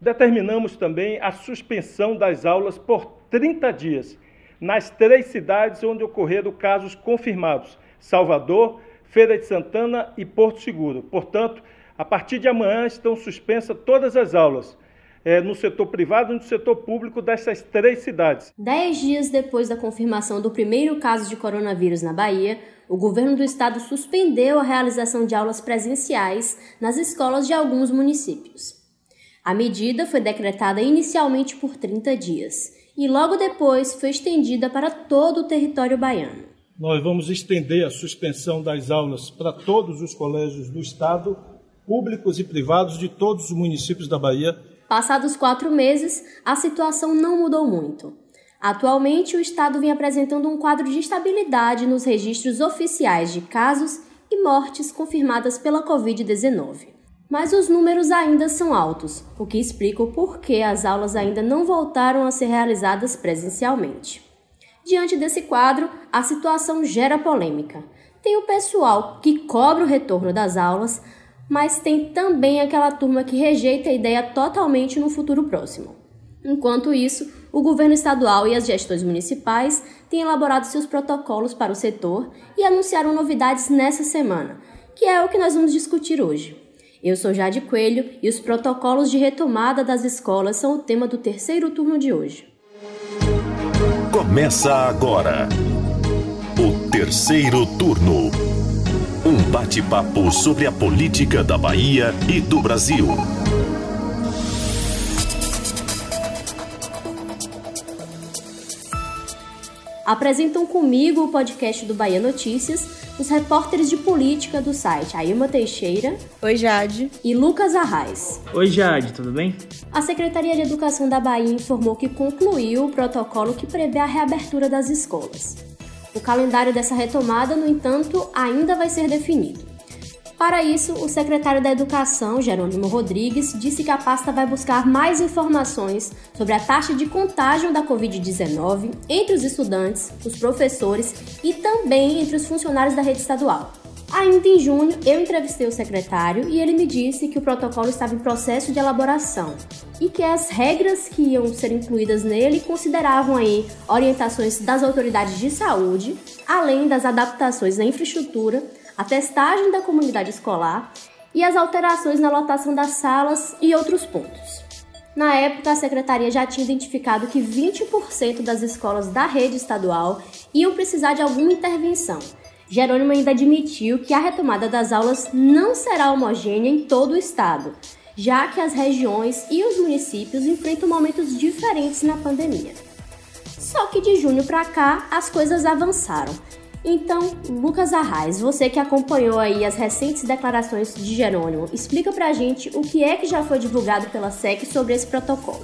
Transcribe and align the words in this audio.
Determinamos 0.00 0.76
também 0.76 1.18
a 1.20 1.32
suspensão 1.32 2.16
das 2.16 2.44
aulas 2.44 2.76
por 2.76 3.06
30 3.30 3.72
dias 3.72 4.18
nas 4.60 4.90
três 4.90 5.26
cidades 5.26 5.82
onde 5.82 6.04
ocorreram 6.04 6.52
casos 6.52 6.94
confirmados: 6.94 7.78
Salvador, 7.98 8.80
Feira 9.04 9.38
de 9.38 9.46
Santana 9.46 10.12
e 10.16 10.24
Porto 10.24 10.60
Seguro. 10.60 11.02
Portanto, 11.02 11.62
a 11.96 12.04
partir 12.04 12.38
de 12.38 12.48
amanhã 12.48 12.86
estão 12.86 13.16
suspensas 13.16 13.76
todas 13.84 14.16
as 14.16 14.34
aulas. 14.34 14.76
É, 15.24 15.40
no 15.40 15.56
setor 15.56 15.88
privado 15.88 16.32
e 16.32 16.36
no 16.36 16.42
setor 16.42 16.76
público 16.76 17.20
dessas 17.20 17.60
três 17.60 17.98
cidades. 17.98 18.54
Dez 18.56 18.98
dias 18.98 19.28
depois 19.28 19.68
da 19.68 19.76
confirmação 19.76 20.40
do 20.40 20.52
primeiro 20.52 21.00
caso 21.00 21.28
de 21.28 21.34
coronavírus 21.34 22.00
na 22.00 22.12
Bahia, 22.12 22.60
o 22.88 22.96
governo 22.96 23.34
do 23.34 23.42
estado 23.42 23.80
suspendeu 23.80 24.60
a 24.60 24.62
realização 24.62 25.26
de 25.26 25.34
aulas 25.34 25.60
presenciais 25.60 26.76
nas 26.80 26.96
escolas 26.96 27.44
de 27.44 27.52
alguns 27.52 27.90
municípios. 27.90 28.85
A 29.46 29.54
medida 29.54 30.06
foi 30.06 30.20
decretada 30.20 30.82
inicialmente 30.82 31.54
por 31.54 31.76
30 31.76 32.16
dias 32.16 32.72
e 32.98 33.06
logo 33.06 33.36
depois 33.36 33.94
foi 33.94 34.10
estendida 34.10 34.68
para 34.68 34.90
todo 34.90 35.42
o 35.42 35.44
território 35.44 35.96
baiano. 35.96 36.46
Nós 36.76 37.00
vamos 37.00 37.30
estender 37.30 37.86
a 37.86 37.90
suspensão 37.90 38.60
das 38.60 38.90
aulas 38.90 39.30
para 39.30 39.52
todos 39.52 40.02
os 40.02 40.12
colégios 40.12 40.68
do 40.68 40.80
Estado, 40.80 41.38
públicos 41.86 42.40
e 42.40 42.44
privados 42.44 42.98
de 42.98 43.08
todos 43.08 43.44
os 43.44 43.52
municípios 43.52 44.08
da 44.08 44.18
Bahia. 44.18 44.52
Passados 44.88 45.36
quatro 45.36 45.70
meses, 45.70 46.24
a 46.44 46.56
situação 46.56 47.14
não 47.14 47.38
mudou 47.38 47.64
muito. 47.68 48.14
Atualmente, 48.60 49.36
o 49.36 49.40
Estado 49.40 49.78
vem 49.78 49.92
apresentando 49.92 50.48
um 50.48 50.58
quadro 50.58 50.90
de 50.90 50.98
estabilidade 50.98 51.86
nos 51.86 52.02
registros 52.02 52.60
oficiais 52.60 53.32
de 53.32 53.42
casos 53.42 54.00
e 54.28 54.42
mortes 54.42 54.90
confirmadas 54.90 55.56
pela 55.56 55.86
Covid-19. 55.86 56.95
Mas 57.28 57.52
os 57.52 57.68
números 57.68 58.12
ainda 58.12 58.48
são 58.48 58.72
altos, 58.72 59.24
o 59.36 59.44
que 59.44 59.58
explica 59.58 60.02
o 60.02 60.12
porquê 60.12 60.62
as 60.62 60.84
aulas 60.84 61.16
ainda 61.16 61.42
não 61.42 61.64
voltaram 61.64 62.24
a 62.24 62.30
ser 62.30 62.46
realizadas 62.46 63.16
presencialmente. 63.16 64.24
Diante 64.84 65.16
desse 65.16 65.42
quadro, 65.42 65.90
a 66.12 66.22
situação 66.22 66.84
gera 66.84 67.18
polêmica. 67.18 67.82
Tem 68.22 68.36
o 68.36 68.42
pessoal 68.42 69.20
que 69.20 69.40
cobra 69.40 69.82
o 69.82 69.88
retorno 69.88 70.32
das 70.32 70.56
aulas, 70.56 71.02
mas 71.50 71.80
tem 71.80 72.12
também 72.12 72.60
aquela 72.60 72.92
turma 72.92 73.24
que 73.24 73.36
rejeita 73.36 73.88
a 73.88 73.92
ideia 73.92 74.22
totalmente 74.22 75.00
no 75.00 75.10
futuro 75.10 75.44
próximo. 75.44 75.96
Enquanto 76.44 76.94
isso, 76.94 77.28
o 77.50 77.60
governo 77.60 77.94
estadual 77.94 78.46
e 78.46 78.54
as 78.54 78.66
gestões 78.66 79.02
municipais 79.02 79.82
têm 80.08 80.20
elaborado 80.20 80.66
seus 80.66 80.86
protocolos 80.86 81.52
para 81.52 81.72
o 81.72 81.76
setor 81.76 82.30
e 82.56 82.62
anunciaram 82.62 83.12
novidades 83.12 83.68
nessa 83.68 84.04
semana, 84.04 84.60
que 84.94 85.04
é 85.04 85.24
o 85.24 85.28
que 85.28 85.38
nós 85.38 85.54
vamos 85.54 85.72
discutir 85.72 86.22
hoje. 86.22 86.65
Eu 87.02 87.16
sou 87.16 87.34
Jade 87.34 87.60
Coelho 87.60 88.06
e 88.22 88.28
os 88.28 88.40
protocolos 88.40 89.10
de 89.10 89.18
retomada 89.18 89.84
das 89.84 90.04
escolas 90.04 90.56
são 90.56 90.76
o 90.76 90.78
tema 90.78 91.06
do 91.06 91.18
terceiro 91.18 91.70
turno 91.70 91.98
de 91.98 92.12
hoje. 92.12 92.48
Começa 94.10 94.72
agora 94.72 95.48
o 96.58 96.90
terceiro 96.90 97.66
turno. 97.78 98.30
Um 99.24 99.50
bate-papo 99.50 100.30
sobre 100.30 100.66
a 100.66 100.72
política 100.72 101.44
da 101.44 101.58
Bahia 101.58 102.14
e 102.28 102.40
do 102.40 102.60
Brasil. 102.60 103.06
Apresentam 110.06 110.64
comigo 110.64 111.24
o 111.24 111.28
podcast 111.32 111.84
do 111.84 111.92
Bahia 111.92 112.20
Notícias 112.20 113.04
os 113.18 113.28
repórteres 113.28 113.90
de 113.90 113.96
política 113.96 114.60
do 114.60 114.72
site 114.72 115.16
Ailma 115.16 115.48
Teixeira. 115.48 116.16
Oi, 116.40 116.56
Jade. 116.56 117.10
E 117.24 117.34
Lucas 117.34 117.74
Arraes. 117.74 118.40
Oi, 118.54 118.68
Jade, 118.68 119.12
tudo 119.12 119.32
bem? 119.32 119.56
A 119.90 120.00
Secretaria 120.00 120.54
de 120.54 120.62
Educação 120.62 121.08
da 121.08 121.18
Bahia 121.18 121.52
informou 121.52 121.96
que 121.96 122.08
concluiu 122.08 122.84
o 122.84 122.92
protocolo 122.92 123.54
que 123.54 123.66
prevê 123.66 123.98
a 123.98 124.06
reabertura 124.06 124.68
das 124.68 124.88
escolas. 124.88 125.56
O 126.14 126.20
calendário 126.20 126.72
dessa 126.72 126.94
retomada, 126.94 127.56
no 127.56 127.66
entanto, 127.66 128.30
ainda 128.32 128.76
vai 128.76 128.88
ser 128.88 129.08
definido. 129.08 129.65
Para 130.38 130.62
isso, 130.62 130.92
o 130.92 131.08
secretário 131.08 131.62
da 131.62 131.72
Educação, 131.72 132.42
Jerônimo 132.42 132.88
Rodrigues, 132.88 133.54
disse 133.58 133.82
que 133.82 133.90
a 133.90 133.96
pasta 133.96 134.30
vai 134.30 134.46
buscar 134.46 134.86
mais 134.86 135.18
informações 135.18 136.12
sobre 136.34 136.52
a 136.52 136.60
taxa 136.60 136.92
de 136.92 137.06
contágio 137.06 137.72
da 137.72 137.82
Covid-19 137.82 138.92
entre 139.08 139.34
os 139.34 139.42
estudantes, 139.42 140.12
os 140.22 140.38
professores 140.38 141.14
e 141.42 141.54
também 141.54 142.20
entre 142.20 142.36
os 142.36 142.46
funcionários 142.46 142.94
da 142.94 143.00
rede 143.00 143.20
estadual. 143.20 143.72
Ainda 144.12 144.46
em 144.46 144.58
junho, 144.60 144.96
eu 145.06 145.20
entrevistei 145.20 145.66
o 145.66 145.72
secretário 145.72 146.48
e 146.48 146.60
ele 146.60 146.74
me 146.74 146.86
disse 146.86 147.28
que 147.28 147.38
o 147.38 147.42
protocolo 147.42 147.88
estava 147.88 148.14
em 148.14 148.18
processo 148.18 148.72
de 148.72 148.78
elaboração 148.78 149.54
e 150.00 150.10
que 150.10 150.22
as 150.22 150.50
regras 150.50 151.08
que 151.08 151.22
iam 151.22 151.46
ser 151.48 151.72
incluídas 151.72 152.22
nele 152.22 152.60
consideravam 152.60 153.36
aí 153.36 153.66
orientações 153.88 154.60
das 154.60 154.82
autoridades 154.82 155.38
de 155.38 155.50
saúde, 155.50 156.14
além 156.46 156.86
das 156.86 157.06
adaptações 157.06 157.78
na 157.78 157.84
infraestrutura 157.84 158.62
a 158.96 159.04
testagem 159.04 159.70
da 159.70 159.80
comunidade 159.80 160.30
escolar 160.30 160.92
e 161.34 161.44
as 161.44 161.54
alterações 161.54 162.18
na 162.18 162.30
lotação 162.30 162.74
das 162.74 162.92
salas 162.92 163.54
e 163.60 163.74
outros 163.74 164.04
pontos. 164.06 164.64
Na 165.14 165.34
época, 165.34 165.70
a 165.70 165.76
secretaria 165.76 166.30
já 166.30 166.46
tinha 166.46 166.64
identificado 166.64 167.26
que 167.26 167.40
20% 167.40 168.42
das 168.42 168.62
escolas 168.62 169.08
da 169.08 169.26
rede 169.26 169.56
estadual 169.56 170.20
iam 170.52 170.74
precisar 170.74 171.14
de 171.14 171.22
alguma 171.22 171.52
intervenção. 171.52 172.18
Jerônimo 172.68 173.12
ainda 173.12 173.30
admitiu 173.30 173.98
que 173.98 174.12
a 174.12 174.18
retomada 174.18 174.68
das 174.68 174.92
aulas 174.92 175.30
não 175.32 175.74
será 175.74 176.10
homogênea 176.10 176.70
em 176.70 176.84
todo 176.84 177.12
o 177.12 177.16
estado, 177.16 177.74
já 178.16 178.48
que 178.48 178.60
as 178.60 178.72
regiões 178.72 179.46
e 179.50 179.62
os 179.64 179.78
municípios 179.78 180.44
enfrentam 180.44 180.88
momentos 180.88 181.38
diferentes 181.38 182.02
na 182.02 182.16
pandemia. 182.16 182.74
Só 183.58 183.86
que 183.86 184.00
de 184.00 184.16
junho 184.16 184.44
para 184.44 184.64
cá 184.64 185.06
as 185.10 185.30
coisas 185.30 185.64
avançaram 185.64 186.34
então, 186.88 187.32
Lucas 187.50 187.92
Arraes, 187.92 188.40
você 188.40 188.70
que 188.70 188.78
acompanhou 188.78 189.40
aí 189.40 189.64
as 189.64 189.74
recentes 189.74 190.22
declarações 190.22 190.94
de 190.94 191.16
Jerônimo, 191.16 191.68
explica 191.72 192.12
pra 192.12 192.32
gente 192.32 192.70
o 192.74 192.80
que 192.80 193.02
é 193.02 193.16
que 193.16 193.26
já 193.26 193.42
foi 193.42 193.58
divulgado 193.58 194.08
pela 194.10 194.30
SEC 194.30 194.64
sobre 194.64 194.94
esse 194.94 195.08
protocolo. 195.08 195.62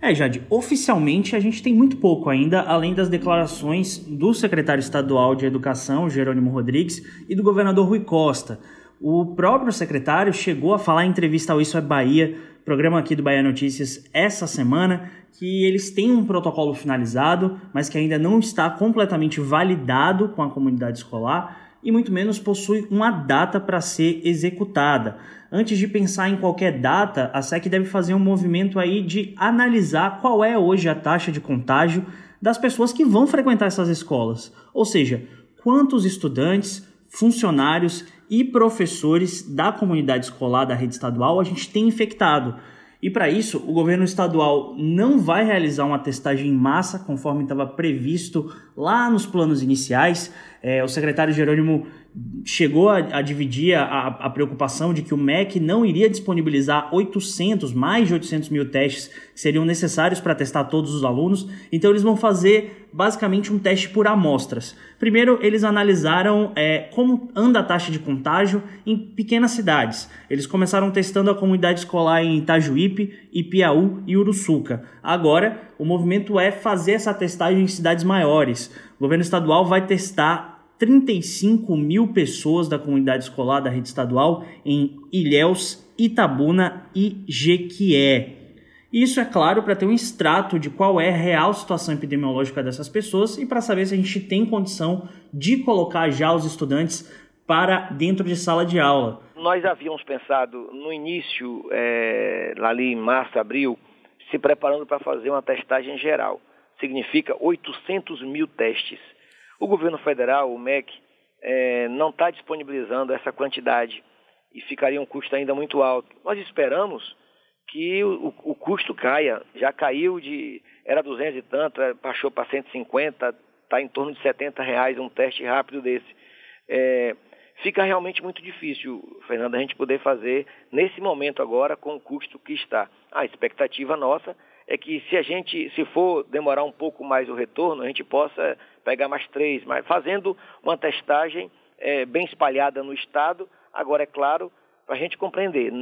É, 0.00 0.14
Jade, 0.14 0.42
oficialmente 0.48 1.36
a 1.36 1.40
gente 1.40 1.62
tem 1.62 1.74
muito 1.74 1.98
pouco 1.98 2.30
ainda, 2.30 2.62
além 2.62 2.94
das 2.94 3.10
declarações 3.10 3.98
do 3.98 4.32
secretário 4.32 4.80
estadual 4.80 5.34
de 5.34 5.44
Educação, 5.44 6.08
Jerônimo 6.08 6.50
Rodrigues, 6.50 7.02
e 7.28 7.36
do 7.36 7.42
governador 7.42 7.86
Rui 7.86 8.00
Costa. 8.00 8.58
O 8.98 9.34
próprio 9.34 9.72
secretário 9.72 10.32
chegou 10.32 10.72
a 10.72 10.78
falar 10.78 11.04
em 11.04 11.10
entrevista 11.10 11.52
ao 11.52 11.60
Isso 11.60 11.76
é 11.76 11.80
Bahia, 11.80 12.36
programa 12.64 12.98
aqui 12.98 13.16
do 13.16 13.22
Bahia 13.22 13.42
Notícias, 13.42 14.04
essa 14.12 14.46
semana, 14.46 15.10
que 15.32 15.64
eles 15.64 15.90
têm 15.90 16.12
um 16.12 16.24
protocolo 16.24 16.74
finalizado, 16.74 17.60
mas 17.72 17.88
que 17.88 17.98
ainda 17.98 18.18
não 18.18 18.38
está 18.38 18.70
completamente 18.70 19.40
validado 19.40 20.28
com 20.30 20.42
a 20.42 20.50
comunidade 20.50 20.98
escolar 20.98 21.72
e 21.82 21.90
muito 21.90 22.12
menos 22.12 22.38
possui 22.38 22.86
uma 22.90 23.10
data 23.10 23.58
para 23.58 23.80
ser 23.80 24.20
executada. 24.24 25.16
Antes 25.50 25.76
de 25.76 25.88
pensar 25.88 26.28
em 26.28 26.36
qualquer 26.36 26.80
data, 26.80 27.30
a 27.34 27.42
SEC 27.42 27.68
deve 27.68 27.86
fazer 27.86 28.14
um 28.14 28.18
movimento 28.18 28.78
aí 28.78 29.02
de 29.02 29.34
analisar 29.36 30.20
qual 30.20 30.44
é 30.44 30.56
hoje 30.56 30.88
a 30.88 30.94
taxa 30.94 31.32
de 31.32 31.40
contágio 31.40 32.06
das 32.40 32.56
pessoas 32.56 32.92
que 32.92 33.04
vão 33.04 33.26
frequentar 33.26 33.66
essas 33.66 33.88
escolas. 33.88 34.52
Ou 34.72 34.84
seja, 34.84 35.24
quantos 35.62 36.04
estudantes, 36.04 36.86
funcionários 37.08 38.04
e 38.32 38.42
professores 38.42 39.42
da 39.42 39.70
comunidade 39.70 40.24
escolar 40.24 40.64
da 40.64 40.74
rede 40.74 40.94
estadual 40.94 41.38
a 41.38 41.44
gente 41.44 41.68
tem 41.68 41.86
infectado. 41.86 42.56
E 43.02 43.10
para 43.10 43.28
isso, 43.28 43.58
o 43.58 43.74
governo 43.74 44.04
estadual 44.04 44.74
não 44.78 45.18
vai 45.18 45.44
realizar 45.44 45.84
uma 45.84 45.98
testagem 45.98 46.48
em 46.48 46.56
massa, 46.56 47.00
conforme 47.00 47.42
estava 47.42 47.66
previsto 47.66 48.50
lá 48.74 49.10
nos 49.10 49.26
planos 49.26 49.62
iniciais. 49.62 50.32
É, 50.62 50.82
o 50.82 50.88
secretário 50.88 51.34
Jerônimo 51.34 51.86
chegou 52.44 52.90
a, 52.90 52.96
a 52.96 53.22
dividir 53.22 53.74
a, 53.74 54.08
a, 54.08 54.28
preocupação 54.28 54.92
de 54.92 55.00
que 55.00 55.14
o 55.14 55.16
MEC 55.16 55.58
não 55.58 55.84
iria 55.84 56.10
disponibilizar 56.10 56.94
800, 56.94 57.72
mais 57.72 58.08
de 58.08 58.14
800 58.14 58.48
mil 58.50 58.70
testes 58.70 59.06
que 59.06 59.40
seriam 59.40 59.64
necessários 59.64 60.20
para 60.20 60.34
testar 60.34 60.64
todos 60.64 60.94
os 60.94 61.04
alunos. 61.04 61.48
Então, 61.72 61.90
eles 61.90 62.02
vão 62.02 62.16
fazer 62.16 62.86
basicamente 62.92 63.50
um 63.50 63.58
teste 63.58 63.88
por 63.88 64.06
amostras. 64.06 64.76
Primeiro, 64.98 65.38
eles 65.40 65.64
analisaram 65.64 66.52
é, 66.54 66.90
como 66.92 67.30
anda 67.34 67.60
a 67.60 67.62
taxa 67.62 67.90
de 67.90 67.98
contágio 67.98 68.62
em 68.84 68.96
pequenas 68.98 69.52
cidades. 69.52 70.10
Eles 70.28 70.46
começaram 70.46 70.90
testando 70.90 71.30
a 71.30 71.34
comunidade 71.34 71.80
escolar 71.80 72.22
em 72.22 72.36
Itajuípe, 72.36 73.14
Ipiaú 73.32 74.02
e 74.06 74.16
Uruçuca. 74.18 74.82
Agora, 75.02 75.62
o 75.78 75.84
movimento 75.84 76.38
é 76.38 76.50
fazer 76.50 76.92
essa 76.92 77.14
testagem 77.14 77.62
em 77.62 77.68
cidades 77.68 78.04
maiores. 78.04 78.70
O 78.98 79.02
governo 79.02 79.22
estadual 79.22 79.64
vai 79.64 79.86
testar 79.86 80.51
35 80.82 81.76
mil 81.76 82.12
pessoas 82.12 82.68
da 82.68 82.76
comunidade 82.76 83.22
escolar 83.22 83.60
da 83.60 83.70
rede 83.70 83.86
estadual 83.86 84.44
em 84.66 84.96
Ilhéus, 85.12 85.88
Itabuna 85.96 86.90
e 86.92 87.24
Jequié. 87.28 88.30
Isso 88.92 89.20
é 89.20 89.24
claro 89.24 89.62
para 89.62 89.76
ter 89.76 89.86
um 89.86 89.92
extrato 89.92 90.58
de 90.58 90.68
qual 90.68 91.00
é 91.00 91.08
a 91.10 91.16
real 91.16 91.54
situação 91.54 91.94
epidemiológica 91.94 92.64
dessas 92.64 92.88
pessoas 92.88 93.38
e 93.38 93.46
para 93.46 93.60
saber 93.60 93.86
se 93.86 93.94
a 93.94 93.96
gente 93.96 94.18
tem 94.18 94.44
condição 94.44 95.08
de 95.32 95.58
colocar 95.58 96.10
já 96.10 96.34
os 96.34 96.44
estudantes 96.44 97.08
para 97.46 97.90
dentro 97.92 98.26
de 98.26 98.34
sala 98.34 98.66
de 98.66 98.80
aula. 98.80 99.22
nós 99.36 99.64
havíamos 99.64 100.02
pensado 100.02 100.68
no 100.72 100.92
início, 100.92 101.64
é, 101.70 102.54
ali 102.60 102.92
em 102.92 102.96
março, 102.96 103.38
abril, 103.38 103.78
se 104.32 104.36
preparando 104.36 104.84
para 104.84 104.98
fazer 104.98 105.30
uma 105.30 105.42
testagem 105.42 105.96
geral. 105.98 106.40
Significa 106.80 107.36
800 107.38 108.20
mil 108.22 108.48
testes. 108.48 108.98
O 109.62 109.68
governo 109.68 109.96
federal, 109.98 110.52
o 110.52 110.58
MEC, 110.58 110.92
é, 111.40 111.86
não 111.86 112.10
está 112.10 112.32
disponibilizando 112.32 113.12
essa 113.12 113.30
quantidade 113.30 114.02
e 114.52 114.60
ficaria 114.62 115.00
um 115.00 115.06
custo 115.06 115.36
ainda 115.36 115.54
muito 115.54 115.84
alto. 115.84 116.08
Nós 116.24 116.36
esperamos 116.40 117.16
que 117.68 118.02
o, 118.02 118.34
o 118.42 118.56
custo 118.56 118.92
caia. 118.92 119.40
Já 119.54 119.72
caiu 119.72 120.18
de. 120.18 120.60
Era 120.84 121.00
200 121.00 121.36
e 121.38 121.42
tanto, 121.42 121.80
baixou 122.02 122.28
para 122.28 122.50
150, 122.50 123.36
está 123.62 123.80
em 123.80 123.86
torno 123.86 124.12
de 124.12 124.20
70 124.20 124.60
reais 124.64 124.98
um 124.98 125.08
teste 125.08 125.44
rápido 125.44 125.80
desse. 125.80 126.12
É, 126.68 127.14
fica 127.62 127.84
realmente 127.84 128.20
muito 128.20 128.42
difícil, 128.42 129.00
Fernando, 129.28 129.54
a 129.54 129.60
gente 129.60 129.76
poder 129.76 130.00
fazer 130.00 130.44
nesse 130.72 131.00
momento 131.00 131.40
agora 131.40 131.76
com 131.76 131.94
o 131.94 132.00
custo 132.00 132.36
que 132.36 132.54
está. 132.54 132.90
A 133.12 133.24
expectativa 133.24 133.96
nossa 133.96 134.36
é 134.66 134.76
que 134.76 135.00
se 135.08 135.16
a 135.16 135.22
gente, 135.22 135.70
se 135.74 135.84
for 135.86 136.24
demorar 136.24 136.64
um 136.64 136.72
pouco 136.72 137.04
mais 137.04 137.28
o 137.28 137.34
retorno, 137.34 137.82
a 137.82 137.86
gente 137.86 138.04
possa 138.04 138.56
pegar 138.84 139.08
mais 139.08 139.26
três, 139.28 139.64
mas 139.64 139.86
fazendo 139.86 140.36
uma 140.62 140.76
testagem 140.76 141.50
é, 141.78 142.04
bem 142.04 142.24
espalhada 142.24 142.82
no 142.82 142.92
estado. 142.92 143.48
Agora, 143.72 144.02
é 144.02 144.06
claro, 144.06 144.52
para 144.86 144.94
a 144.94 144.98
gente 144.98 145.16
compreender, 145.18 145.72